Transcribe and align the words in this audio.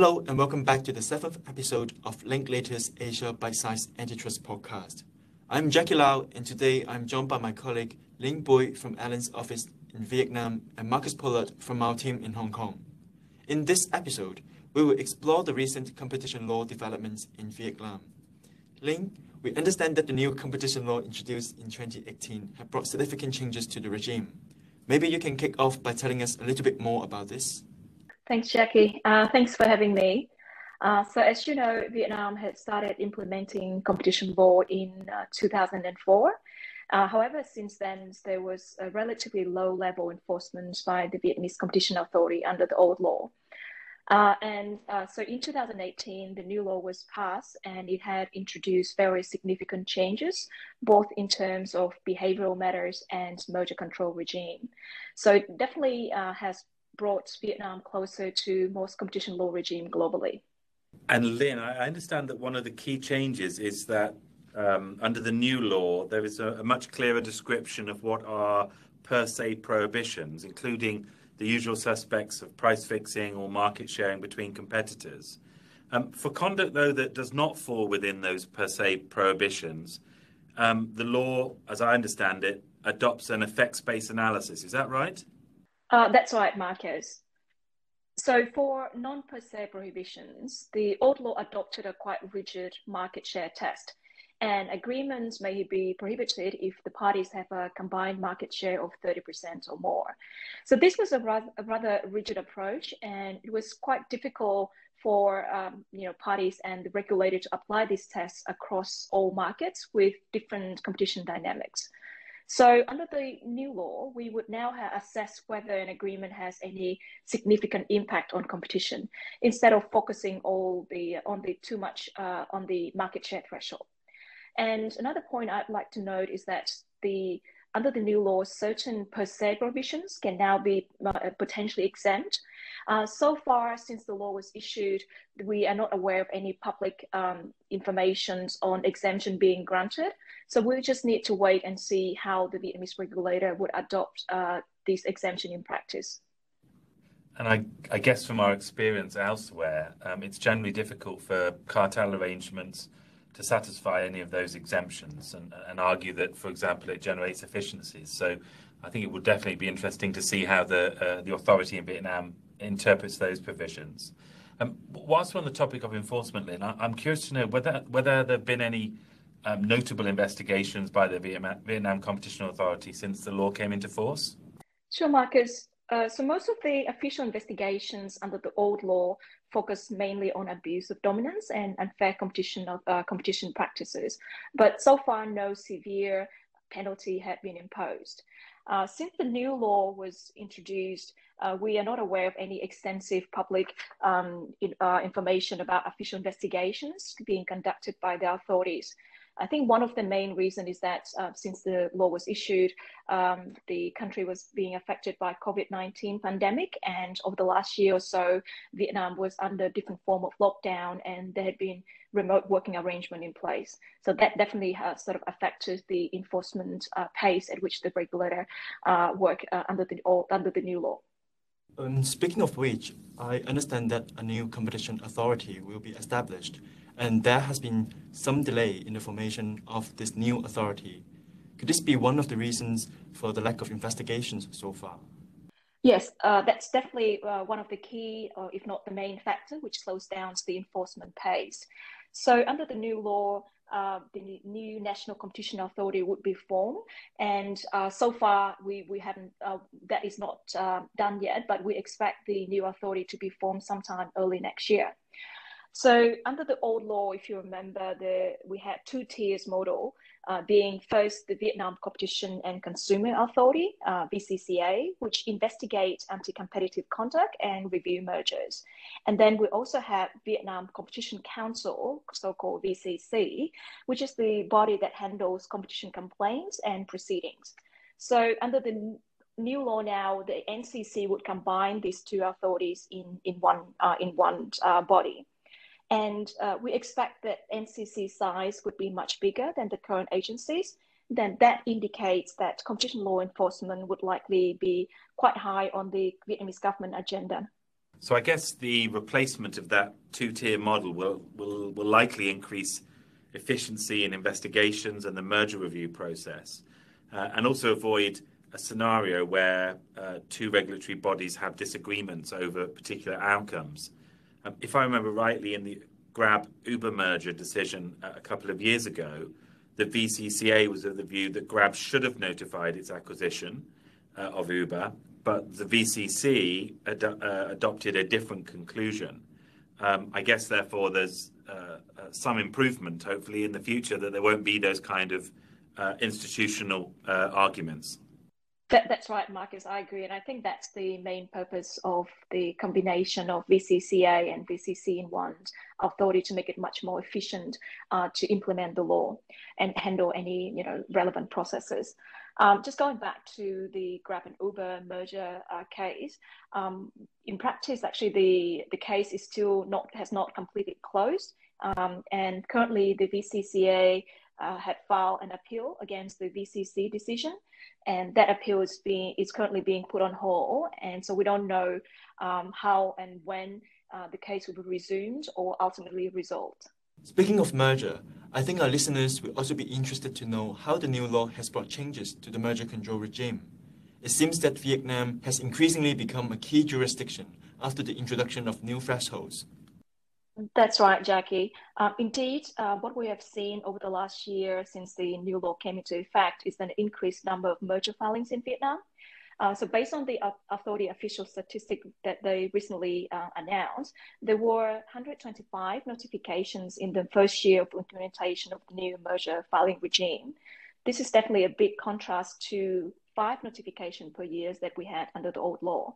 Hello 0.00 0.24
and 0.26 0.38
welcome 0.38 0.64
back 0.64 0.82
to 0.84 0.94
the 0.94 1.02
seventh 1.02 1.38
episode 1.46 1.92
of 2.04 2.24
Linklaters 2.24 2.90
Asia 2.98 3.34
Bitesize 3.34 3.88
Antitrust 3.98 4.42
Podcast. 4.42 5.02
I'm 5.50 5.68
Jackie 5.68 5.94
Lau, 5.94 6.26
and 6.34 6.46
today 6.46 6.86
I'm 6.88 7.06
joined 7.06 7.28
by 7.28 7.36
my 7.36 7.52
colleague 7.52 7.98
Linh 8.18 8.40
Bui 8.40 8.72
from 8.72 8.96
Allens' 8.98 9.30
office 9.34 9.68
in 9.94 10.06
Vietnam 10.06 10.62
and 10.78 10.88
Marcus 10.88 11.12
Pollard 11.12 11.52
from 11.58 11.82
our 11.82 11.94
team 11.94 12.24
in 12.24 12.32
Hong 12.32 12.50
Kong. 12.50 12.82
In 13.46 13.66
this 13.66 13.90
episode, 13.92 14.40
we 14.72 14.82
will 14.82 14.98
explore 14.98 15.44
the 15.44 15.52
recent 15.52 15.94
competition 15.96 16.48
law 16.48 16.64
developments 16.64 17.28
in 17.38 17.50
Vietnam. 17.50 18.00
Linh, 18.80 19.12
we 19.42 19.54
understand 19.54 19.96
that 19.96 20.06
the 20.06 20.14
new 20.14 20.34
competition 20.34 20.86
law 20.86 21.00
introduced 21.00 21.58
in 21.58 21.68
2018 21.68 22.54
have 22.56 22.70
brought 22.70 22.86
significant 22.86 23.34
changes 23.34 23.66
to 23.66 23.80
the 23.80 23.90
regime. 23.90 24.32
Maybe 24.88 25.10
you 25.10 25.18
can 25.18 25.36
kick 25.36 25.60
off 25.60 25.82
by 25.82 25.92
telling 25.92 26.22
us 26.22 26.38
a 26.40 26.44
little 26.44 26.64
bit 26.64 26.80
more 26.80 27.04
about 27.04 27.28
this. 27.28 27.64
Thanks, 28.30 28.46
Jackie. 28.46 29.00
Uh, 29.04 29.26
thanks 29.26 29.56
for 29.56 29.66
having 29.66 29.92
me. 29.92 30.28
Uh, 30.80 31.02
so, 31.02 31.20
as 31.20 31.48
you 31.48 31.56
know, 31.56 31.82
Vietnam 31.90 32.36
had 32.36 32.56
started 32.56 32.94
implementing 33.00 33.82
competition 33.82 34.34
law 34.36 34.60
in 34.68 35.04
uh, 35.12 35.24
2004. 35.34 36.32
Uh, 36.92 37.08
however, 37.08 37.42
since 37.42 37.76
then, 37.78 38.12
there 38.24 38.40
was 38.40 38.76
a 38.78 38.88
relatively 38.90 39.44
low 39.44 39.74
level 39.74 40.10
enforcement 40.10 40.78
by 40.86 41.10
the 41.10 41.18
Vietnamese 41.18 41.58
Competition 41.58 41.96
Authority 41.96 42.44
under 42.44 42.66
the 42.66 42.76
old 42.76 43.00
law. 43.00 43.32
Uh, 44.08 44.34
and 44.42 44.78
uh, 44.88 45.06
so 45.06 45.22
in 45.22 45.40
2018, 45.40 46.36
the 46.36 46.42
new 46.44 46.62
law 46.62 46.78
was 46.78 47.06
passed 47.12 47.56
and 47.64 47.88
it 47.90 48.00
had 48.00 48.28
introduced 48.32 48.96
very 48.96 49.24
significant 49.24 49.88
changes, 49.88 50.46
both 50.82 51.06
in 51.16 51.26
terms 51.26 51.74
of 51.74 51.92
behavioral 52.08 52.56
matters 52.56 53.02
and 53.10 53.44
merger 53.48 53.74
control 53.74 54.12
regime. 54.12 54.68
So 55.16 55.34
it 55.34 55.58
definitely 55.58 56.12
has 56.14 56.62
brought 57.00 57.34
Vietnam 57.40 57.80
closer 57.80 58.30
to 58.30 58.70
most 58.74 58.98
competition 58.98 59.38
law 59.38 59.50
regime 59.50 59.88
globally. 59.88 60.42
And 61.08 61.38
Linh, 61.38 61.58
I 61.58 61.86
understand 61.86 62.28
that 62.28 62.38
one 62.38 62.54
of 62.54 62.64
the 62.64 62.70
key 62.70 62.98
changes 62.98 63.58
is 63.58 63.86
that 63.86 64.14
um, 64.54 64.98
under 65.00 65.18
the 65.18 65.32
new 65.32 65.62
law, 65.62 66.06
there 66.06 66.26
is 66.26 66.40
a, 66.40 66.48
a, 66.62 66.64
much 66.64 66.90
clearer 66.90 67.22
description 67.22 67.88
of 67.88 68.02
what 68.02 68.22
are 68.26 68.68
per 69.02 69.24
se 69.24 69.54
prohibitions, 69.56 70.44
including 70.44 71.06
the 71.38 71.46
usual 71.46 71.74
suspects 71.74 72.42
of 72.42 72.54
price 72.58 72.84
fixing 72.84 73.34
or 73.34 73.48
market 73.48 73.88
sharing 73.88 74.20
between 74.20 74.52
competitors. 74.52 75.38
Um, 75.92 76.12
for 76.12 76.30
conduct, 76.30 76.74
though, 76.74 76.92
that 76.92 77.14
does 77.14 77.32
not 77.32 77.56
fall 77.58 77.88
within 77.88 78.20
those 78.20 78.44
per 78.44 78.68
se 78.68 78.98
prohibitions, 79.08 80.00
um, 80.58 80.90
the 80.94 81.04
law, 81.04 81.54
as 81.66 81.80
I 81.80 81.94
understand 81.94 82.44
it, 82.44 82.62
adopts 82.84 83.30
an 83.30 83.42
effects 83.42 83.80
based 83.80 84.10
analysis. 84.10 84.64
Is 84.64 84.72
that 84.72 84.90
right? 84.90 85.24
Uh, 85.90 86.08
that's 86.08 86.32
right, 86.32 86.56
Marcus. 86.56 87.22
So 88.16 88.44
for 88.54 88.90
non-per 88.94 89.40
se 89.40 89.70
prohibitions, 89.72 90.68
the 90.72 90.96
old 91.00 91.20
law 91.20 91.34
adopted 91.38 91.86
a 91.86 91.92
quite 91.92 92.18
rigid 92.34 92.74
market 92.86 93.26
share 93.26 93.50
test, 93.56 93.94
and 94.40 94.68
agreements 94.70 95.40
may 95.40 95.62
be 95.64 95.96
prohibited 95.98 96.56
if 96.60 96.74
the 96.84 96.90
parties 96.90 97.30
have 97.32 97.50
a 97.50 97.70
combined 97.76 98.20
market 98.20 98.52
share 98.52 98.82
of 98.82 98.90
30% 99.04 99.70
or 99.70 99.78
more. 99.78 100.16
So 100.64 100.76
this 100.76 100.96
was 100.98 101.12
a 101.12 101.18
rather, 101.18 101.48
a 101.56 101.62
rather 101.62 102.00
rigid 102.08 102.36
approach, 102.36 102.94
and 103.02 103.38
it 103.42 103.52
was 103.52 103.72
quite 103.72 104.08
difficult 104.10 104.70
for 105.02 105.50
um, 105.52 105.84
you 105.92 106.06
know 106.06 106.12
parties 106.18 106.60
and 106.64 106.84
the 106.84 106.90
regulator 106.90 107.38
to 107.38 107.48
apply 107.52 107.86
these 107.86 108.06
tests 108.06 108.42
across 108.48 109.08
all 109.10 109.32
markets 109.32 109.88
with 109.92 110.14
different 110.32 110.82
competition 110.82 111.24
dynamics. 111.24 111.88
So 112.52 112.82
under 112.88 113.06
the 113.12 113.38
new 113.46 113.72
law, 113.72 114.10
we 114.12 114.28
would 114.28 114.48
now 114.48 114.72
assess 114.96 115.40
whether 115.46 115.72
an 115.72 115.88
agreement 115.88 116.32
has 116.32 116.58
any 116.64 116.98
significant 117.24 117.86
impact 117.90 118.32
on 118.32 118.42
competition 118.42 119.08
instead 119.40 119.72
of 119.72 119.88
focusing 119.92 120.40
all 120.42 120.84
the 120.90 121.18
on 121.24 121.42
the 121.42 121.56
too 121.62 121.78
much 121.78 122.10
uh, 122.18 122.46
on 122.50 122.66
the 122.66 122.90
market 122.96 123.24
share 123.24 123.44
threshold. 123.48 123.86
And 124.58 124.92
another 124.98 125.22
point 125.30 125.48
I'd 125.48 125.68
like 125.68 125.92
to 125.92 126.02
note 126.02 126.28
is 126.28 126.44
that 126.46 126.72
the 127.02 127.40
under 127.74 127.90
the 127.90 128.00
new 128.00 128.20
law, 128.20 128.42
certain 128.42 129.06
per 129.06 129.24
se 129.24 129.56
prohibitions 129.56 130.18
can 130.20 130.36
now 130.36 130.58
be 130.58 130.88
uh, 131.04 131.30
potentially 131.38 131.86
exempt. 131.86 132.40
Uh, 132.88 133.06
so 133.06 133.36
far, 133.36 133.76
since 133.76 134.04
the 134.04 134.14
law 134.14 134.32
was 134.32 134.50
issued, 134.54 135.02
we 135.44 135.66
are 135.66 135.74
not 135.74 135.94
aware 135.94 136.20
of 136.20 136.26
any 136.32 136.54
public 136.54 137.06
um, 137.12 137.52
information 137.70 138.48
on 138.62 138.84
exemption 138.84 139.38
being 139.38 139.64
granted. 139.64 140.12
So 140.48 140.60
we 140.60 140.80
just 140.80 141.04
need 141.04 141.22
to 141.22 141.34
wait 141.34 141.62
and 141.64 141.78
see 141.78 142.14
how 142.14 142.48
the 142.48 142.58
Vietnamese 142.58 142.98
regulator 142.98 143.54
would 143.54 143.70
adopt 143.74 144.24
uh, 144.30 144.60
this 144.86 145.04
exemption 145.04 145.52
in 145.52 145.62
practice. 145.62 146.20
And 147.38 147.46
I, 147.46 147.64
I, 147.90 147.98
guess 147.98 148.26
from 148.26 148.40
our 148.40 148.52
experience 148.52 149.16
elsewhere, 149.16 149.94
um, 150.02 150.22
it's 150.22 150.36
generally 150.36 150.72
difficult 150.72 151.22
for 151.22 151.52
cartel 151.66 152.14
arrangements 152.14 152.88
to 153.34 153.42
satisfy 153.42 154.04
any 154.04 154.20
of 154.20 154.30
those 154.30 154.54
exemptions 154.54 155.34
and, 155.34 155.52
and 155.68 155.78
argue 155.78 156.12
that, 156.14 156.36
for 156.36 156.48
example, 156.48 156.90
it 156.90 157.00
generates 157.00 157.42
efficiencies. 157.42 158.10
So 158.10 158.36
I 158.82 158.90
think 158.90 159.04
it 159.04 159.10
would 159.10 159.22
definitely 159.22 159.56
be 159.56 159.68
interesting 159.68 160.12
to 160.12 160.22
see 160.22 160.44
how 160.44 160.64
the, 160.64 160.94
uh, 161.02 161.22
the 161.22 161.34
authority 161.34 161.78
in 161.78 161.84
Vietnam 161.84 162.34
interprets 162.58 163.16
those 163.18 163.40
provisions. 163.40 164.12
Um, 164.58 164.76
whilst 164.92 165.34
we're 165.34 165.38
on 165.38 165.44
the 165.46 165.50
topic 165.50 165.84
of 165.84 165.94
enforcement, 165.94 166.46
Linh, 166.46 166.62
I, 166.62 166.84
am 166.84 166.94
curious 166.94 167.28
to 167.28 167.34
know 167.34 167.46
whether, 167.46 167.82
whether 167.88 168.22
there 168.22 168.36
have 168.36 168.44
been 168.44 168.60
any 168.60 168.94
um, 169.44 169.64
notable 169.64 170.06
investigations 170.06 170.90
by 170.90 171.08
the 171.08 171.18
Vietnam 171.18 172.00
Competition 172.00 172.46
Authority 172.46 172.92
since 172.92 173.24
the 173.24 173.30
law 173.30 173.50
came 173.50 173.72
into 173.72 173.88
force? 173.88 174.36
Sure, 174.90 175.08
Marcus. 175.08 175.69
Uh, 175.90 176.08
so 176.08 176.22
most 176.22 176.48
of 176.48 176.54
the 176.62 176.84
official 176.86 177.24
investigations 177.24 178.18
under 178.22 178.38
the 178.38 178.52
old 178.56 178.82
law 178.82 179.16
focus 179.52 179.90
mainly 179.90 180.30
on 180.32 180.48
abuse 180.48 180.90
of 180.90 181.02
dominance 181.02 181.50
and 181.50 181.74
unfair 181.78 182.14
competition 182.18 182.68
of 182.68 182.80
uh, 182.86 183.02
competition 183.02 183.52
practices, 183.52 184.18
but 184.54 184.80
so 184.80 184.96
far 184.96 185.26
no 185.26 185.52
severe 185.52 186.28
penalty 186.70 187.18
had 187.18 187.38
been 187.42 187.56
imposed. 187.56 188.22
Uh, 188.68 188.86
since 188.86 189.10
the 189.18 189.24
new 189.24 189.52
law 189.52 189.90
was 189.90 190.32
introduced, 190.36 191.14
uh, 191.42 191.56
we 191.60 191.78
are 191.78 191.82
not 191.82 191.98
aware 191.98 192.28
of 192.28 192.34
any 192.38 192.62
extensive 192.62 193.24
public 193.32 193.74
um, 194.02 194.52
in, 194.60 194.74
uh, 194.80 195.00
information 195.02 195.60
about 195.60 195.88
official 195.88 196.18
investigations 196.18 197.16
being 197.26 197.44
conducted 197.46 197.96
by 198.00 198.16
the 198.16 198.32
authorities. 198.32 198.94
I 199.40 199.46
think 199.46 199.68
one 199.68 199.82
of 199.82 199.94
the 199.94 200.02
main 200.02 200.36
reasons 200.36 200.68
is 200.68 200.80
that 200.80 201.08
uh, 201.18 201.30
since 201.34 201.62
the 201.62 201.90
law 201.94 202.08
was 202.08 202.28
issued, 202.28 202.72
um, 203.08 203.54
the 203.68 203.92
country 203.98 204.24
was 204.24 204.48
being 204.54 204.74
affected 204.74 205.16
by 205.18 205.34
COVID-19 205.42 206.22
pandemic, 206.22 206.78
and 206.84 207.18
over 207.24 207.36
the 207.36 207.44
last 207.44 207.78
year 207.78 207.94
or 207.94 208.00
so, 208.00 208.40
Vietnam 208.74 209.16
was 209.16 209.34
under 209.40 209.70
different 209.70 210.00
form 210.04 210.24
of 210.24 210.32
lockdown, 210.40 211.00
and 211.06 211.34
there 211.34 211.44
had 211.44 211.58
been 211.58 211.82
remote 212.12 212.48
working 212.50 212.76
arrangement 212.76 213.24
in 213.24 213.32
place. 213.32 213.76
So 214.02 214.12
that 214.14 214.36
definitely 214.36 214.72
has 214.72 215.04
sort 215.04 215.16
of 215.16 215.22
affected 215.26 215.82
the 215.88 216.10
enforcement 216.12 216.86
uh, 216.96 217.06
pace 217.18 217.50
at 217.50 217.62
which 217.62 217.80
the 217.80 217.92
regulator 217.94 218.46
uh, 218.86 219.12
work 219.16 219.44
uh, 219.52 219.62
under 219.68 219.84
the 219.84 220.00
under 220.30 220.50
the 220.50 220.60
new 220.60 220.80
law. 220.80 221.00
Um, 221.78 222.02
speaking 222.02 222.42
of 222.42 222.56
which, 222.56 222.94
I 223.18 223.42
understand 223.46 223.90
that 223.90 224.12
a 224.16 224.22
new 224.22 224.48
competition 224.48 225.00
authority 225.04 225.60
will 225.60 225.80
be 225.80 225.90
established 225.90 226.60
and 227.00 227.24
there 227.24 227.40
has 227.40 227.58
been 227.58 227.92
some 228.12 228.42
delay 228.42 228.82
in 228.86 228.92
the 228.92 229.00
formation 229.00 229.60
of 229.66 229.96
this 229.96 230.14
new 230.16 230.40
authority. 230.40 231.02
Could 231.58 231.68
this 231.68 231.80
be 231.80 231.96
one 231.96 232.18
of 232.18 232.28
the 232.28 232.36
reasons 232.36 232.88
for 233.12 233.32
the 233.32 233.40
lack 233.40 233.62
of 233.62 233.70
investigations 233.70 234.48
so 234.50 234.72
far? 234.72 234.98
Yes, 235.82 236.10
uh, 236.22 236.42
that's 236.42 236.70
definitely 236.70 237.22
uh, 237.22 237.44
one 237.44 237.58
of 237.58 237.68
the 237.68 237.76
key, 237.78 238.30
or 238.36 238.50
if 238.52 238.66
not 238.66 238.84
the 238.84 238.90
main 238.90 239.18
factor, 239.18 239.56
which 239.60 239.80
slows 239.80 240.06
down 240.06 240.34
the 240.46 240.58
enforcement 240.58 241.14
pace. 241.16 241.66
So, 242.12 242.44
under 242.46 242.66
the 242.66 242.74
new 242.74 243.00
law, 243.00 243.44
uh, 243.72 244.00
the 244.12 244.40
new 244.44 244.80
national 244.80 245.16
competition 245.16 245.60
authority 245.60 246.02
would 246.02 246.22
be 246.22 246.34
formed, 246.34 246.78
and 247.18 247.62
uh, 247.72 247.90
so 247.90 248.12
far 248.12 248.56
we 248.64 248.86
we 248.88 248.98
haven't 248.98 249.32
uh, 249.44 249.58
that 249.88 250.04
is 250.04 250.18
not 250.18 250.40
uh, 250.58 250.80
done 250.96 251.20
yet, 251.22 251.44
but 251.48 251.64
we 251.64 251.76
expect 251.76 252.26
the 252.26 252.46
new 252.46 252.66
authority 252.66 253.04
to 253.04 253.16
be 253.16 253.30
formed 253.30 253.62
sometime 253.62 254.08
early 254.16 254.40
next 254.40 254.70
year. 254.70 254.94
So 255.72 256.14
under 256.26 256.44
the 256.44 256.58
old 256.62 256.84
law, 256.84 257.12
if 257.12 257.28
you 257.28 257.36
remember, 257.36 257.94
the, 257.98 258.34
we 258.44 258.58
had 258.58 258.78
two 258.86 259.04
tiers 259.04 259.46
model, 259.46 259.94
uh, 260.28 260.42
being 260.46 260.80
first 260.88 261.26
the 261.26 261.34
Vietnam 261.34 261.78
Competition 261.82 262.40
and 262.44 262.62
Consumer 262.62 263.14
Authority, 263.18 263.74
uh, 263.86 264.06
VCCA, 264.12 264.88
which 264.98 265.24
investigate 265.26 266.04
anti-competitive 266.10 266.88
conduct 266.90 267.36
and 267.40 267.72
review 267.72 268.02
mergers. 268.02 268.64
And 269.06 269.18
then 269.18 269.38
we 269.38 269.46
also 269.48 269.80
have 269.80 270.10
Vietnam 270.24 270.68
Competition 270.74 271.20
Council, 271.22 272.02
so-called 272.12 272.62
VCC, 272.62 273.50
which 273.86 274.02
is 274.02 274.14
the 274.14 274.44
body 274.50 274.78
that 274.80 274.92
handles 274.92 275.46
competition 275.46 275.90
complaints 275.90 276.60
and 276.64 276.86
proceedings. 276.86 277.54
So 277.96 278.34
under 278.42 278.60
the 278.60 278.98
new 279.38 279.62
law 279.62 279.80
now, 279.80 280.22
the 280.26 280.42
NCC 280.48 281.08
would 281.08 281.24
combine 281.24 281.80
these 281.80 282.02
two 282.02 282.22
authorities 282.24 282.86
in, 282.90 283.20
in 283.24 283.34
one, 283.36 283.60
uh, 283.80 283.94
in 284.00 284.10
one 284.10 284.50
uh, 284.62 284.82
body. 284.82 285.26
And 285.90 286.32
uh, 286.40 286.56
we 286.62 286.72
expect 286.72 287.22
that 287.24 287.40
NCC 287.52 288.10
size 288.10 288.62
would 288.64 288.76
be 288.76 288.90
much 288.90 289.18
bigger 289.20 289.52
than 289.56 289.68
the 289.68 289.76
current 289.76 290.08
agencies. 290.12 290.76
Then 291.10 291.36
that 291.40 291.62
indicates 291.66 292.34
that 292.34 292.62
competition 292.64 293.02
law 293.02 293.20
enforcement 293.20 293.88
would 293.88 294.02
likely 294.02 294.56
be 294.60 294.88
quite 295.16 295.36
high 295.36 295.70
on 295.74 295.90
the 295.90 296.14
Vietnamese 296.28 296.60
government 296.60 296.94
agenda. 296.96 297.48
So 297.98 298.14
I 298.14 298.20
guess 298.20 298.52
the 298.52 298.88
replacement 298.88 299.58
of 299.58 299.68
that 299.70 299.94
two-tier 300.12 300.58
model 300.58 300.94
will, 300.94 301.20
will, 301.36 301.72
will 301.72 301.86
likely 301.86 302.30
increase 302.30 302.82
efficiency 303.34 304.04
in 304.04 304.14
investigations 304.14 305.04
and 305.04 305.16
the 305.16 305.22
merger 305.22 305.58
review 305.58 305.88
process, 305.88 306.62
uh, 307.12 307.28
and 307.34 307.46
also 307.46 307.72
avoid 307.72 308.20
a 308.52 308.58
scenario 308.58 309.24
where 309.24 309.76
uh, 309.98 310.18
two 310.28 310.50
regulatory 310.50 310.94
bodies 310.94 311.36
have 311.36 311.56
disagreements 311.56 312.32
over 312.32 312.66
particular 312.66 313.20
outcomes. 313.20 313.90
Um, 314.44 314.54
if 314.60 314.74
I 314.74 314.84
remember 314.84 315.10
rightly, 315.10 315.54
in 315.54 315.64
the 315.64 315.82
Grab 316.12 316.48
Uber 316.64 316.90
merger 316.90 317.32
decision 317.32 317.94
uh, 318.02 318.12
a 318.16 318.20
couple 318.20 318.50
of 318.50 318.60
years 318.60 318.86
ago, 318.86 319.28
the 319.76 319.86
VCCA 319.86 320.68
was 320.68 320.84
of 320.84 320.96
the 320.96 321.02
view 321.02 321.30
that 321.30 321.48
Grab 321.48 321.74
should 321.74 322.02
have 322.02 322.18
notified 322.18 322.76
its 322.76 322.90
acquisition 322.90 323.64
uh, 324.18 324.22
of 324.22 324.50
Uber, 324.50 324.92
but 325.24 325.56
the 325.56 325.64
VCC 325.64 326.74
ad- 326.86 327.04
uh, 327.04 327.46
adopted 327.50 327.96
a 327.96 328.04
different 328.04 328.46
conclusion. 328.46 329.22
Um, 329.78 330.10
I 330.12 330.22
guess, 330.22 330.48
therefore, 330.48 330.90
there's 330.90 331.30
uh, 331.48 331.52
uh, 331.52 332.02
some 332.10 332.38
improvement, 332.38 333.02
hopefully, 333.02 333.44
in 333.44 333.52
the 333.52 333.60
future 333.60 333.96
that 333.96 334.12
there 334.12 334.22
won't 334.22 334.44
be 334.44 334.58
those 334.58 334.80
kind 334.80 335.12
of 335.12 335.30
institutional 336.00 336.92
arguments. 337.06 337.99
That, 338.70 338.88
that's 338.88 339.10
right, 339.10 339.28
Marcus. 339.28 339.66
I 339.66 339.80
agree. 339.80 340.04
And 340.04 340.12
I 340.12 340.20
think 340.20 340.44
that's 340.44 340.72
the 340.72 340.98
main 340.98 341.28
purpose 341.32 341.78
of 341.82 342.06
the 342.30 342.52
combination 342.60 343.28
of 343.28 343.44
VCCA 343.48 344.32
and 344.32 344.46
VCC 344.46 345.00
in 345.00 345.06
one 345.06 345.34
authority 345.80 346.22
to 346.22 346.34
make 346.34 346.48
it 346.48 346.56
much 346.56 346.84
more 346.84 347.00
efficient 347.00 347.58
uh, 347.90 348.08
to 348.14 348.26
implement 348.28 348.76
the 348.76 348.82
law 348.82 349.18
and 349.58 349.76
handle 349.76 350.12
any 350.14 350.52
you 350.56 350.62
know 350.62 350.84
relevant 350.92 351.30
processes. 351.30 351.96
Um, 352.38 352.62
just 352.62 352.78
going 352.78 352.96
back 352.96 353.26
to 353.36 353.68
the 353.74 354.00
Grab 354.04 354.22
and 354.24 354.36
Uber 354.40 354.82
merger 354.86 355.42
uh, 355.52 355.64
case, 355.74 356.16
um, 356.52 356.92
in 357.26 357.38
practice, 357.38 357.82
actually 357.82 358.10
the, 358.10 358.64
the 358.70 358.76
case 358.76 359.12
is 359.12 359.24
still 359.24 359.66
not 359.68 359.88
has 359.94 360.12
not 360.12 360.34
completely 360.34 360.76
closed. 360.82 361.34
Um, 361.62 362.02
and 362.12 362.46
currently, 362.48 362.96
the 362.98 363.08
VCCA 363.08 364.04
uh, 364.40 364.56
had 364.56 364.76
filed 364.88 365.20
an 365.22 365.32
appeal 365.32 365.76
against 365.80 366.18
the 366.18 366.30
VCC 366.30 366.90
decision, 366.90 367.36
and 367.86 368.14
that 368.14 368.30
appeal 368.30 368.60
is 368.60 368.80
being 368.84 369.14
is 369.18 369.32
currently 369.32 369.60
being 369.60 369.84
put 369.90 370.02
on 370.02 370.12
hold. 370.12 370.68
And 370.80 371.04
so 371.04 371.14
we 371.14 371.24
don't 371.24 371.46
know 371.46 371.80
um, 372.20 372.52
how 372.54 372.94
and 372.98 373.20
when 373.24 373.60
uh, 373.92 374.06
the 374.10 374.18
case 374.18 374.46
will 374.46 374.62
be 374.62 374.68
resumed 374.68 375.26
or 375.36 375.56
ultimately 375.60 376.08
resolved. 376.08 376.62
Speaking 377.02 377.40
of 377.40 377.54
merger, 377.54 378.00
I 378.32 378.42
think 378.42 378.60
our 378.60 378.68
listeners 378.68 379.22
will 379.22 379.32
also 379.32 379.54
be 379.54 379.64
interested 379.64 380.14
to 380.16 380.26
know 380.26 380.52
how 380.52 380.76
the 380.76 380.86
new 380.86 381.06
law 381.06 381.26
has 381.26 381.50
brought 381.50 381.68
changes 381.68 382.14
to 382.14 382.30
the 382.30 382.38
merger 382.38 382.64
control 382.64 382.98
regime. 382.98 383.42
It 384.02 384.10
seems 384.10 384.40
that 384.40 384.58
Vietnam 384.58 385.20
has 385.24 385.40
increasingly 385.40 385.94
become 385.94 386.30
a 386.30 386.36
key 386.36 386.62
jurisdiction 386.64 387.26
after 387.60 387.82
the 387.82 387.98
introduction 387.98 388.48
of 388.48 388.62
new 388.62 388.80
thresholds. 388.80 389.46
That's 390.54 390.80
right, 390.80 391.02
Jackie. 391.02 391.52
Um, 391.76 391.94
indeed, 391.98 392.46
uh, 392.56 392.76
what 392.76 392.96
we 392.96 393.08
have 393.08 393.22
seen 393.22 393.60
over 393.64 393.78
the 393.80 393.90
last 393.90 394.26
year 394.26 394.64
since 394.64 394.94
the 394.94 395.18
new 395.18 395.38
law 395.38 395.54
came 395.54 395.76
into 395.76 395.98
effect 395.98 396.44
is 396.46 396.56
an 396.60 396.70
increased 396.78 397.24
number 397.24 397.50
of 397.50 397.60
merger 397.60 397.92
filings 397.98 398.30
in 398.30 398.42
Vietnam. 398.42 398.78
Uh, 399.40 399.54
so 399.54 399.66
based 399.66 399.94
on 399.94 400.04
the 400.04 400.20
authority 400.50 400.88
official 400.88 401.24
statistic 401.24 401.80
that 402.04 402.22
they 402.22 402.50
recently 402.52 403.08
uh, 403.10 403.28
announced, 403.36 403.94
there 404.20 404.36
were 404.36 404.72
125 404.92 405.86
notifications 405.86 406.76
in 406.76 406.92
the 406.92 407.08
first 407.12 407.42
year 407.44 407.62
of 407.62 407.68
implementation 407.72 408.52
of 408.52 408.60
the 408.68 408.74
new 408.74 408.96
merger 409.02 409.46
filing 409.50 409.78
regime. 409.80 410.34
This 410.84 411.00
is 411.00 411.10
definitely 411.10 411.44
a 411.44 411.54
big 411.56 411.78
contrast 411.78 412.42
to 412.50 412.92
five 413.16 413.42
notifications 413.42 414.12
per 414.14 414.24
year 414.24 414.54
that 414.60 414.72
we 414.76 414.84
had 414.84 415.08
under 415.14 415.30
the 415.30 415.40
old 415.40 415.62
law. 415.62 415.94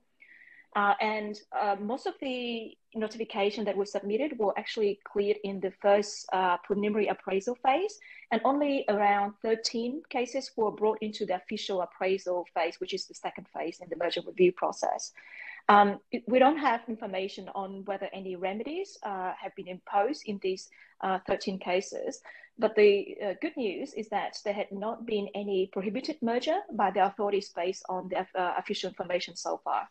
Uh, 0.76 0.94
and 1.00 1.38
uh, 1.53 1.76
most 1.81 2.06
of 2.06 2.15
the 2.21 2.76
notification 2.97 3.65
that 3.65 3.76
were 3.76 3.87
submitted 3.87 4.37
were 4.38 4.56
actually 4.59 4.99
cleared 5.05 5.37
in 5.44 5.61
the 5.61 5.71
first 5.81 6.26
uh, 6.32 6.56
preliminary 6.59 7.06
appraisal 7.06 7.55
phase, 7.55 7.99
and 8.32 8.41
only 8.44 8.85
around 8.88 9.35
13 9.43 10.03
cases 10.11 10.50
were 10.56 10.73
brought 10.73 10.99
into 11.00 11.25
the 11.26 11.37
official 11.37 11.82
appraisal 11.82 12.44
phase, 12.55 12.81
which 12.81 12.93
is 12.93 13.06
the 13.06 13.15
second 13.15 13.47
phase 13.56 13.79
in 13.81 13.88
the 13.88 13.97
merger 13.97 14.21
review 14.26 14.50
process. 14.50 15.12
Um, 15.69 16.00
we 16.26 16.38
don't 16.41 16.59
have 16.59 16.81
information 16.88 17.49
on 17.55 17.85
whether 17.85 18.09
any 18.12 18.35
remedies 18.37 18.99
uh, 19.03 19.32
have 19.41 19.55
been 19.55 19.69
imposed 19.69 20.25
in 20.27 20.38
these 20.43 20.69
uh, 21.03 21.20
13 21.27 21.59
cases, 21.61 22.20
but 22.59 22.75
the 22.75 23.17
uh, 23.25 23.35
good 23.41 23.56
news 23.56 23.94
is 23.94 24.09
that 24.09 24.37
there 24.44 24.53
had 24.53 24.70
not 24.73 25.06
been 25.06 25.29
any 25.35 25.70
prohibited 25.73 26.17
merger 26.20 26.59
by 26.73 26.91
the 26.91 27.06
authorities 27.06 27.50
based 27.55 27.85
on 27.88 28.09
the 28.09 28.27
official 28.59 28.88
information 28.88 29.37
so 29.37 29.61
far. 29.65 29.88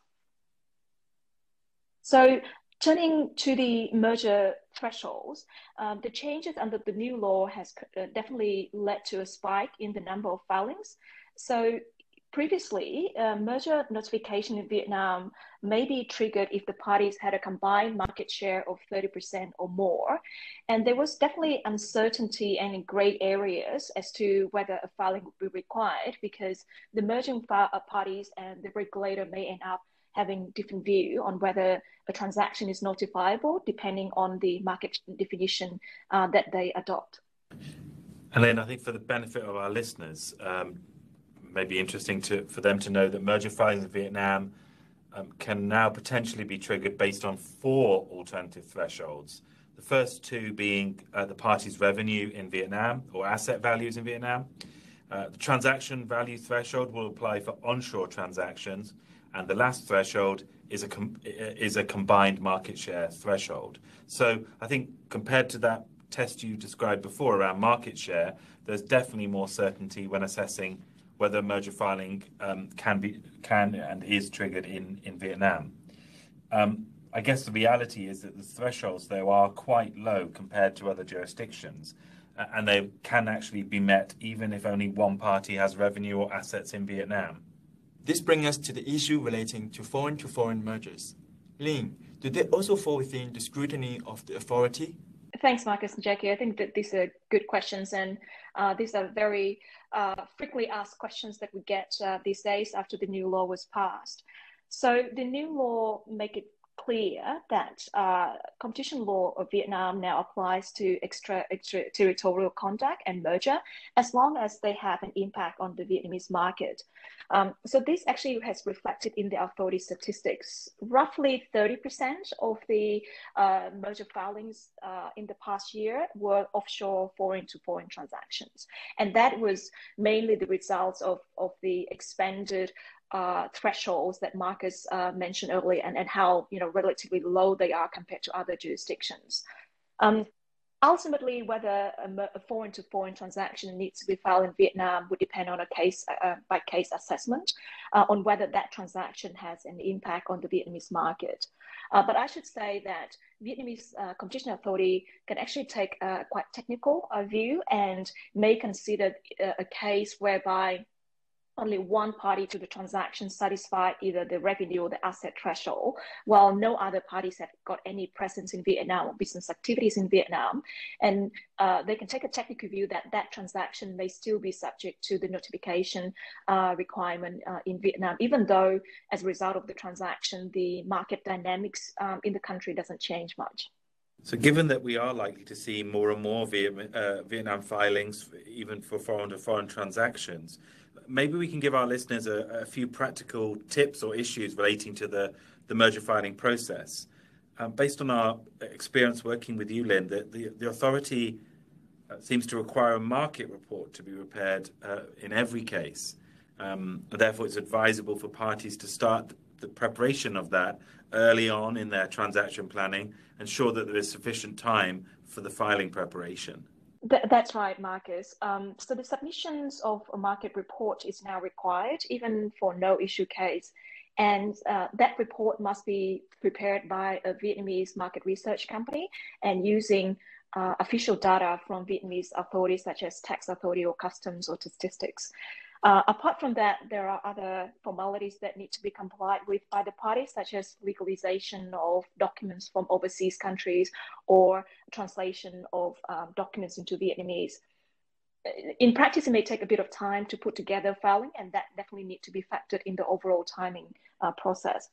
So 2.03 2.41
turning 2.81 3.31
to 3.37 3.55
the 3.55 3.89
merger 3.93 4.55
thresholds, 4.77 5.45
um, 5.79 6.01
the 6.03 6.09
changes 6.09 6.57
under 6.57 6.77
the 6.77 6.91
new 6.91 7.15
law 7.15 7.47
has 7.47 7.73
uh, 7.97 8.07
definitely 8.13 8.69
led 8.73 9.05
to 9.05 9.21
a 9.21 9.25
spike 9.25 9.71
in 9.79 9.93
the 9.93 10.01
number 10.01 10.29
of 10.29 10.41
filings. 10.47 10.97
So 11.37 11.79
previously, 12.33 13.13
uh, 13.17 13.37
merger 13.37 13.85
notification 13.89 14.57
in 14.57 14.67
Vietnam 14.67 15.31
may 15.61 15.85
be 15.85 16.03
triggered 16.03 16.49
if 16.51 16.65
the 16.65 16.73
parties 16.73 17.15
had 17.21 17.33
a 17.33 17.39
combined 17.39 17.95
market 17.95 18.29
share 18.29 18.67
of 18.67 18.79
30% 18.91 19.51
or 19.57 19.69
more. 19.69 20.19
And 20.67 20.85
there 20.85 20.97
was 20.97 21.15
definitely 21.15 21.61
uncertainty 21.63 22.59
and 22.59 22.75
in 22.75 22.83
gray 22.83 23.17
areas 23.21 23.91
as 23.95 24.11
to 24.13 24.49
whether 24.51 24.77
a 24.83 24.89
filing 24.97 25.23
would 25.23 25.39
be 25.39 25.47
required 25.57 26.17
because 26.21 26.65
the 26.93 27.01
merging 27.01 27.45
uh, 27.49 27.67
parties 27.87 28.29
and 28.35 28.61
the 28.61 28.71
regulator 28.75 29.25
may 29.31 29.45
end 29.45 29.61
up 29.65 29.79
having 30.13 30.51
different 30.55 30.85
view 30.85 31.23
on 31.23 31.39
whether 31.39 31.81
a 32.07 32.13
transaction 32.13 32.69
is 32.69 32.81
notifiable 32.81 33.59
depending 33.65 34.09
on 34.15 34.39
the 34.39 34.59
market 34.59 34.97
definition 35.17 35.79
uh, 36.11 36.27
that 36.27 36.45
they 36.51 36.71
adopt. 36.75 37.19
And 38.33 38.43
then 38.43 38.57
I 38.57 38.65
think 38.65 38.81
for 38.81 38.91
the 38.91 38.99
benefit 38.99 39.43
of 39.43 39.55
our 39.55 39.69
listeners, 39.69 40.33
um, 40.39 40.79
maybe 41.53 41.79
interesting 41.79 42.19
to, 42.21 42.45
for 42.45 42.61
them 42.61 42.79
to 42.79 42.89
know 42.89 43.07
that 43.07 43.21
merger 43.21 43.49
filings 43.49 43.83
in 43.83 43.89
Vietnam 43.91 44.53
um, 45.13 45.31
can 45.37 45.67
now 45.67 45.89
potentially 45.89 46.43
be 46.43 46.57
triggered 46.57 46.97
based 46.97 47.23
on 47.23 47.37
four 47.37 48.07
alternative 48.11 48.65
thresholds. 48.65 49.43
The 49.75 49.81
first 49.81 50.23
two 50.23 50.53
being 50.53 50.99
uh, 51.13 51.25
the 51.25 51.35
party's 51.35 51.79
revenue 51.79 52.31
in 52.33 52.49
Vietnam 52.49 53.03
or 53.13 53.27
asset 53.27 53.61
values 53.61 53.97
in 53.97 54.03
Vietnam. 54.03 54.45
Uh, 55.11 55.29
the 55.29 55.37
transaction 55.37 56.07
value 56.07 56.37
threshold 56.37 56.91
will 56.91 57.07
apply 57.07 57.39
for 57.39 57.55
onshore 57.63 58.07
transactions, 58.07 58.95
and 59.33 59.47
the 59.47 59.55
last 59.55 59.87
threshold 59.87 60.43
is 60.69 60.83
a 60.83 60.89
is 61.25 61.77
a 61.77 61.83
combined 61.83 62.39
market 62.41 62.77
share 62.77 63.09
threshold. 63.09 63.79
So 64.07 64.43
I 64.61 64.67
think 64.67 64.89
compared 65.09 65.49
to 65.49 65.57
that 65.59 65.85
test 66.09 66.43
you 66.43 66.55
described 66.55 67.01
before 67.01 67.35
around 67.37 67.59
market 67.59 67.97
share, 67.97 68.35
there's 68.65 68.81
definitely 68.81 69.27
more 69.27 69.47
certainty 69.47 70.07
when 70.07 70.23
assessing 70.23 70.81
whether 71.17 71.41
merger 71.41 71.71
filing 71.71 72.23
um, 72.39 72.69
can 72.75 72.99
be 72.99 73.19
can 73.41 73.75
and 73.75 74.03
is 74.03 74.29
triggered 74.29 74.65
in 74.65 74.99
in 75.03 75.17
Vietnam. 75.17 75.73
Um, 76.51 76.85
I 77.15 77.21
guess 77.21 77.43
the 77.43 77.51
reality 77.51 78.07
is 78.07 78.21
that 78.21 78.37
the 78.37 78.43
thresholds 78.43 79.07
though 79.07 79.29
are 79.29 79.49
quite 79.49 79.97
low 79.97 80.27
compared 80.33 80.75
to 80.77 80.89
other 80.89 81.03
jurisdictions, 81.03 81.93
and 82.37 82.67
they 82.67 82.89
can 83.03 83.27
actually 83.27 83.63
be 83.63 83.79
met 83.79 84.15
even 84.19 84.53
if 84.53 84.65
only 84.65 84.89
one 84.89 85.17
party 85.17 85.55
has 85.55 85.77
revenue 85.77 86.17
or 86.17 86.33
assets 86.33 86.73
in 86.73 86.85
Vietnam. 86.85 87.41
This 88.05 88.19
brings 88.19 88.45
us 88.45 88.57
to 88.57 88.73
the 88.73 88.87
issue 88.87 89.21
relating 89.21 89.69
to 89.71 89.83
foreign 89.83 90.17
to 90.17 90.27
foreign 90.27 90.63
mergers. 90.63 91.15
Linh, 91.59 91.95
do 92.19 92.29
they 92.29 92.43
also 92.43 92.75
fall 92.75 92.97
within 92.97 93.31
the 93.31 93.39
scrutiny 93.39 94.01
of 94.05 94.25
the 94.25 94.35
authority? 94.35 94.97
Thanks, 95.41 95.65
Marcus 95.65 95.93
and 95.93 96.03
Jackie. 96.03 96.31
I 96.31 96.35
think 96.35 96.57
that 96.57 96.73
these 96.73 96.93
are 96.93 97.11
good 97.31 97.47
questions, 97.47 97.93
and 97.93 98.17
uh, 98.55 98.73
these 98.73 98.93
are 98.93 99.07
very 99.07 99.59
uh, 99.93 100.15
frequently 100.37 100.69
asked 100.69 100.97
questions 100.97 101.37
that 101.39 101.49
we 101.53 101.61
get 101.61 101.95
uh, 102.03 102.19
these 102.25 102.41
days 102.41 102.73
after 102.73 102.97
the 102.97 103.07
new 103.07 103.27
law 103.29 103.45
was 103.45 103.67
passed. 103.73 104.23
So 104.67 105.03
the 105.15 105.23
new 105.23 105.55
law 105.55 106.01
make 106.09 106.35
it 106.35 106.47
clear 106.77 107.39
that 107.49 107.85
uh, 107.93 108.33
competition 108.59 109.05
law 109.05 109.33
of 109.37 109.49
Vietnam 109.51 110.01
now 110.01 110.19
applies 110.19 110.71
to 110.73 110.97
extra, 111.03 111.45
extraterritorial 111.51 112.49
conduct 112.51 113.03
and 113.05 113.23
merger 113.23 113.57
as 113.97 114.13
long 114.13 114.37
as 114.37 114.59
they 114.61 114.73
have 114.73 115.01
an 115.03 115.11
impact 115.15 115.59
on 115.59 115.75
the 115.75 115.83
Vietnamese 115.83 116.31
market. 116.31 116.81
Um, 117.29 117.53
so 117.65 117.81
this 117.85 118.03
actually 118.07 118.39
has 118.43 118.63
reflected 118.65 119.13
in 119.17 119.29
the 119.29 119.41
authority 119.41 119.79
statistics. 119.79 120.69
Roughly 120.81 121.43
30% 121.53 121.77
of 122.39 122.57
the 122.67 123.01
uh, 123.35 123.69
merger 123.79 124.05
filings 124.13 124.69
uh, 124.85 125.09
in 125.17 125.25
the 125.25 125.35
past 125.43 125.73
year 125.73 126.07
were 126.15 126.47
offshore 126.53 127.11
foreign 127.17 127.47
to 127.47 127.59
foreign 127.65 127.87
transactions. 127.89 128.67
And 128.99 129.15
that 129.15 129.39
was 129.39 129.71
mainly 129.97 130.35
the 130.35 130.47
results 130.47 131.01
of, 131.01 131.19
of 131.37 131.51
the 131.61 131.87
expanded 131.91 132.71
uh, 133.11 133.47
thresholds 133.53 134.19
that 134.19 134.35
Marcus 134.35 134.85
uh, 134.91 135.11
mentioned 135.15 135.51
earlier 135.51 135.81
and, 135.83 135.97
and 135.97 136.09
how 136.09 136.47
you 136.51 136.59
know 136.59 136.69
relatively 136.69 137.21
low 137.21 137.55
they 137.55 137.71
are 137.71 137.87
compared 137.87 138.23
to 138.23 138.37
other 138.37 138.55
jurisdictions. 138.55 139.43
Um, 139.99 140.25
ultimately, 140.83 141.43
whether 141.43 141.91
a, 141.97 142.39
foreign 142.47 142.71
to 142.73 142.83
foreign 142.83 143.15
transaction 143.15 143.77
needs 143.77 143.99
to 143.99 144.05
be 144.05 144.15
filed 144.17 144.45
in 144.45 144.53
Vietnam 144.57 145.07
would 145.09 145.19
depend 145.19 145.49
on 145.49 145.61
a 145.61 145.67
case 145.67 146.05
uh, 146.23 146.35
by 146.49 146.59
case 146.67 146.89
assessment 146.93 147.53
uh, 147.93 148.05
on 148.09 148.23
whether 148.23 148.47
that 148.47 148.71
transaction 148.71 149.33
has 149.35 149.65
an 149.65 149.79
impact 149.79 150.27
on 150.29 150.41
the 150.41 150.47
Vietnamese 150.47 150.91
market. 150.91 151.45
Uh, 151.91 152.03
but 152.05 152.15
I 152.15 152.25
should 152.25 152.45
say 152.45 152.81
that 152.85 153.15
Vietnamese 153.43 153.93
uh, 153.99 154.13
competition 154.15 154.51
authority 154.51 155.05
can 155.27 155.37
actually 155.37 155.65
take 155.65 155.95
a 156.01 156.25
quite 156.29 156.45
technical 156.53 157.07
uh, 157.11 157.23
view 157.23 157.61
and 157.69 158.11
may 158.35 158.55
consider 158.55 159.13
uh, 159.43 159.51
a 159.59 159.65
case 159.65 160.15
whereby 160.19 160.85
only 161.57 161.77
one 161.77 162.13
party 162.13 162.47
to 162.47 162.57
the 162.57 162.67
transaction 162.67 163.29
satisfied 163.29 163.95
either 164.01 164.25
the 164.25 164.39
revenue 164.39 164.81
or 164.81 164.89
the 164.89 165.05
asset 165.05 165.33
threshold, 165.39 165.95
while 166.25 166.55
no 166.55 166.75
other 166.75 167.01
parties 167.01 167.37
have 167.37 167.49
got 167.65 167.79
any 167.85 168.11
presence 168.15 168.53
in 168.53 168.63
Vietnam 168.63 169.07
or 169.07 169.13
business 169.13 169.49
activities 169.49 169.97
in 169.97 170.09
Vietnam. 170.09 170.63
And 171.01 171.31
uh, 171.59 171.83
they 171.83 171.95
can 171.95 172.07
take 172.07 172.23
a 172.23 172.27
technical 172.27 172.69
view 172.69 172.87
that 172.87 173.03
that 173.11 173.31
transaction 173.31 173.95
may 173.95 174.07
still 174.07 174.39
be 174.39 174.51
subject 174.51 175.03
to 175.05 175.19
the 175.19 175.27
notification 175.27 176.13
uh, 176.47 176.75
requirement 176.77 177.41
uh, 177.45 177.59
in 177.65 177.79
Vietnam, 177.79 178.17
even 178.19 178.45
though 178.45 178.79
as 179.11 179.23
a 179.23 179.25
result 179.25 179.55
of 179.55 179.67
the 179.67 179.73
transaction, 179.73 180.49
the 180.53 180.83
market 180.83 181.23
dynamics 181.23 181.93
um, 182.01 182.19
in 182.23 182.33
the 182.33 182.39
country 182.39 182.73
doesn't 182.73 182.99
change 182.99 183.35
much. 183.37 183.69
So, 184.25 184.37
given 184.37 184.67
that 184.67 184.81
we 184.81 184.95
are 184.95 185.13
likely 185.13 185.43
to 185.43 185.55
see 185.55 185.83
more 185.83 186.11
and 186.11 186.21
more 186.21 186.43
uh, 186.43 187.23
Vietnam 187.23 187.61
filings, 187.61 188.29
even 188.47 188.81
for 188.81 188.97
foreign 188.97 189.29
to 189.31 189.37
foreign 189.37 189.67
transactions, 189.67 190.59
maybe 191.07 191.37
we 191.37 191.47
can 191.47 191.59
give 191.59 191.75
our 191.75 191.87
listeners 191.87 192.27
a, 192.27 192.61
a 192.61 192.65
few 192.65 192.87
practical 192.87 193.57
tips 193.69 194.03
or 194.03 194.15
issues 194.15 194.55
relating 194.55 194.93
to 194.95 195.07
the, 195.07 195.33
the 195.67 195.75
merger 195.75 196.01
filing 196.01 196.35
process. 196.35 197.07
Um, 197.59 197.71
based 197.71 198.01
on 198.01 198.09
our 198.09 198.39
experience 198.61 199.23
working 199.23 199.57
with 199.57 199.69
you, 199.69 199.83
Linh, 199.83 200.07
the, 200.07 200.25
the, 200.29 200.49
the 200.57 200.69
authority 200.69 201.39
uh, 202.09 202.15
seems 202.19 202.45
to 202.47 202.57
require 202.57 202.93
a 202.93 202.99
market 202.99 203.49
report 203.49 203.93
to 203.93 204.03
be 204.03 204.11
prepared 204.11 204.71
uh, 204.83 205.01
in 205.21 205.31
every 205.31 205.63
case. 205.63 206.15
Um, 206.59 207.03
therefore, 207.09 207.45
it's 207.45 207.55
advisable 207.55 208.15
for 208.15 208.27
parties 208.27 208.77
to 208.77 208.87
start 208.87 209.33
the 209.59 209.67
preparation 209.67 210.35
of 210.35 210.49
that 210.49 210.79
early 211.13 211.49
on 211.49 211.77
in 211.77 211.89
their 211.89 212.07
transaction 212.07 212.67
planning, 212.67 213.13
and 213.37 213.41
ensure 213.41 213.71
that 213.71 213.85
there 213.85 213.97
is 213.97 214.09
sufficient 214.09 214.57
time 214.57 215.05
for 215.25 215.41
the 215.41 215.49
filing 215.49 215.89
preparation. 215.89 216.63
Th- 217.09 217.23
that's 217.29 217.53
right, 217.53 217.79
Marcus. 217.79 218.35
Um, 218.41 218.75
so 218.77 218.95
the 218.95 219.03
submissions 219.03 219.81
of 219.81 220.01
a 220.13 220.17
market 220.17 220.53
report 220.55 221.05
is 221.05 221.23
now 221.23 221.41
required, 221.41 221.99
even 222.09 222.51
for 222.59 222.73
no 222.73 222.99
issue 222.99 223.25
case. 223.25 223.71
And 224.17 224.55
uh, 224.69 224.87
that 224.93 225.17
report 225.17 225.59
must 225.59 225.85
be 225.85 226.23
prepared 226.39 226.87
by 226.87 227.19
a 227.25 227.33
Vietnamese 227.33 227.97
market 227.97 228.23
research 228.25 228.67
company 228.67 229.09
and 229.43 229.65
using 229.65 230.17
uh, 230.55 230.75
official 230.79 231.15
data 231.15 231.59
from 231.65 231.85
Vietnamese 231.85 232.27
authorities 232.35 232.83
such 232.83 233.01
as 233.03 233.19
tax 233.21 233.49
authority 233.49 233.85
or 233.85 233.95
customs 233.95 234.47
or 234.47 234.57
statistics. 234.59 235.31
Uh, 235.83 236.01
apart 236.07 236.39
from 236.39 236.53
that, 236.53 236.77
there 236.89 237.09
are 237.09 237.19
other 237.25 237.69
formalities 237.83 238.37
that 238.39 238.55
need 238.55 238.71
to 238.71 238.81
be 238.81 238.89
complied 238.89 239.41
with 239.47 239.61
by 239.69 239.83
the 239.83 239.91
parties, 239.91 240.31
such 240.33 240.53
as 240.53 240.77
legalization 240.81 241.73
of 241.73 242.05
documents 242.17 242.69
from 242.71 242.87
overseas 242.89 243.37
countries 243.37 243.91
or 244.27 244.65
translation 244.91 245.65
of 245.73 245.97
um, 246.07 246.29
documents 246.37 246.77
into 246.77 246.97
Vietnamese. 246.97 247.55
In 248.79 248.93
practice, 248.93 249.27
it 249.27 249.31
may 249.31 249.41
take 249.41 249.61
a 249.61 249.65
bit 249.65 249.79
of 249.79 249.89
time 249.89 250.25
to 250.27 250.37
put 250.37 250.55
together 250.55 250.95
filing, 251.01 251.31
and 251.37 251.51
that 251.51 251.65
definitely 251.75 252.05
need 252.05 252.23
to 252.23 252.31
be 252.31 252.43
factored 252.43 252.81
in 252.85 252.95
the 252.95 253.05
overall 253.05 253.43
timing 253.43 253.87
uh, 254.21 254.31
process. 254.31 254.87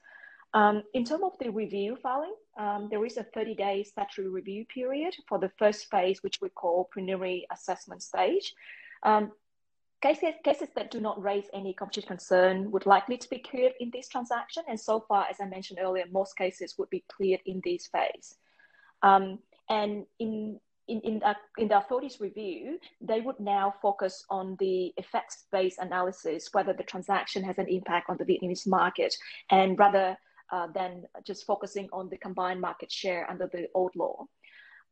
Um, 0.54 0.82
in 0.94 1.04
terms 1.04 1.22
of 1.22 1.38
the 1.38 1.50
review 1.50 1.96
filing, 2.02 2.34
um, 2.58 2.88
there 2.90 3.04
is 3.04 3.16
a 3.16 3.24
30-day 3.24 3.84
statutory 3.84 4.28
review 4.28 4.64
period 4.66 5.14
for 5.28 5.38
the 5.38 5.52
first 5.56 5.88
phase, 5.88 6.20
which 6.24 6.40
we 6.40 6.48
call 6.48 6.88
preliminary 6.90 7.46
assessment 7.52 8.02
stage. 8.02 8.54
Um, 9.04 9.32
Cases, 10.02 10.34
cases 10.44 10.68
that 10.76 10.90
do 10.90 10.98
not 10.98 11.22
raise 11.22 11.44
any 11.52 11.74
competition 11.74 12.08
concern 12.08 12.70
would 12.70 12.86
likely 12.86 13.18
to 13.18 13.28
be 13.28 13.38
cleared 13.38 13.74
in 13.80 13.90
this 13.92 14.08
transaction. 14.08 14.62
And 14.66 14.80
so 14.80 15.00
far, 15.00 15.26
as 15.28 15.36
I 15.40 15.44
mentioned 15.46 15.78
earlier, 15.82 16.04
most 16.10 16.38
cases 16.38 16.76
would 16.78 16.88
be 16.88 17.04
cleared 17.14 17.40
in 17.44 17.60
this 17.64 17.86
phase. 17.86 18.36
Um, 19.02 19.38
and 19.68 20.06
in 20.18 20.58
in, 20.88 21.00
in, 21.02 21.22
uh, 21.22 21.34
in 21.56 21.68
the 21.68 21.78
authorities 21.78 22.20
review, 22.20 22.78
they 23.00 23.20
would 23.20 23.38
now 23.38 23.72
focus 23.80 24.24
on 24.28 24.56
the 24.58 24.92
effects-based 24.96 25.78
analysis, 25.78 26.48
whether 26.52 26.72
the 26.72 26.82
transaction 26.82 27.44
has 27.44 27.58
an 27.58 27.68
impact 27.68 28.10
on 28.10 28.16
the 28.16 28.24
Vietnamese 28.24 28.66
market, 28.66 29.14
and 29.50 29.78
rather 29.78 30.18
uh, 30.50 30.66
than 30.74 31.04
just 31.24 31.46
focusing 31.46 31.88
on 31.92 32.08
the 32.08 32.16
combined 32.16 32.60
market 32.60 32.90
share 32.90 33.30
under 33.30 33.46
the 33.46 33.68
old 33.72 33.94
law. 33.94 34.26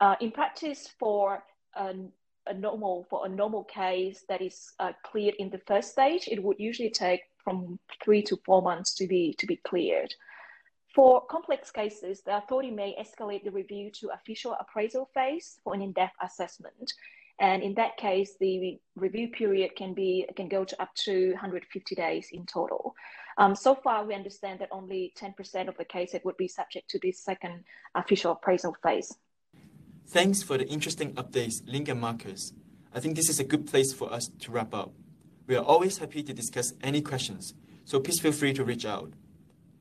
Uh, 0.00 0.14
in 0.20 0.30
practice, 0.30 0.88
for 1.00 1.42
um, 1.76 2.12
a 2.48 2.54
normal 2.54 3.06
for 3.10 3.26
a 3.26 3.28
normal 3.28 3.64
case 3.64 4.24
that 4.28 4.40
is 4.42 4.72
uh, 4.78 4.92
cleared 5.04 5.34
in 5.36 5.50
the 5.50 5.60
first 5.66 5.92
stage, 5.92 6.28
it 6.28 6.42
would 6.42 6.58
usually 6.58 6.90
take 6.90 7.22
from 7.44 7.78
three 8.02 8.22
to 8.22 8.36
four 8.44 8.62
months 8.62 8.94
to 8.94 9.06
be 9.06 9.34
to 9.38 9.46
be 9.46 9.56
cleared. 9.56 10.14
For 10.94 11.24
complex 11.26 11.70
cases, 11.70 12.22
the 12.22 12.38
authority 12.38 12.70
may 12.70 12.96
escalate 12.98 13.44
the 13.44 13.50
review 13.50 13.90
to 14.00 14.10
official 14.14 14.56
appraisal 14.58 15.08
phase 15.14 15.60
for 15.62 15.74
an 15.74 15.82
in-depth 15.82 16.16
assessment. 16.22 16.92
And 17.40 17.62
in 17.62 17.74
that 17.74 17.96
case, 17.96 18.34
the 18.40 18.80
review 18.96 19.28
period 19.28 19.76
can 19.76 19.94
be 19.94 20.26
can 20.34 20.48
go 20.48 20.64
to 20.64 20.82
up 20.82 20.92
to 21.06 21.30
150 21.30 21.94
days 21.94 22.30
in 22.32 22.46
total. 22.46 22.94
Um, 23.36 23.54
so 23.54 23.76
far, 23.76 24.04
we 24.04 24.14
understand 24.14 24.58
that 24.58 24.68
only 24.72 25.12
10% 25.16 25.68
of 25.68 25.76
the 25.76 25.84
cases 25.84 26.20
would 26.24 26.36
be 26.36 26.48
subject 26.48 26.90
to 26.90 26.98
this 26.98 27.20
second 27.20 27.62
official 27.94 28.32
appraisal 28.32 28.74
phase. 28.82 29.16
Thanks 30.10 30.42
for 30.42 30.56
the 30.56 30.66
interesting 30.66 31.12
updates, 31.16 31.60
Linh 31.70 31.90
and 31.90 32.00
Marcus. 32.00 32.54
I 32.94 32.98
think 32.98 33.14
this 33.14 33.28
is 33.28 33.38
a 33.38 33.44
good 33.44 33.66
place 33.66 33.92
for 33.92 34.10
us 34.10 34.30
to 34.40 34.50
wrap 34.50 34.72
up. 34.72 34.94
We 35.46 35.54
are 35.54 35.62
always 35.62 35.98
happy 35.98 36.22
to 36.22 36.32
discuss 36.32 36.72
any 36.82 37.02
questions, 37.02 37.52
so 37.84 38.00
please 38.00 38.18
feel 38.18 38.32
free 38.32 38.54
to 38.54 38.64
reach 38.64 38.86
out. 38.86 39.12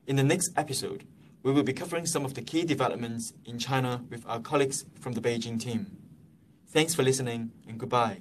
In 0.06 0.16
the 0.16 0.22
next 0.22 0.50
episode, 0.54 1.04
we 1.42 1.50
will 1.50 1.62
be 1.62 1.72
covering 1.72 2.04
some 2.04 2.26
of 2.26 2.34
the 2.34 2.42
key 2.42 2.64
developments 2.64 3.32
in 3.46 3.58
China 3.58 4.04
with 4.10 4.22
our 4.26 4.40
colleagues 4.40 4.84
from 5.00 5.14
the 5.14 5.22
Beijing 5.22 5.58
team. 5.58 5.96
Thanks 6.66 6.94
for 6.94 7.02
listening 7.02 7.52
and 7.66 7.78
goodbye. 7.78 8.18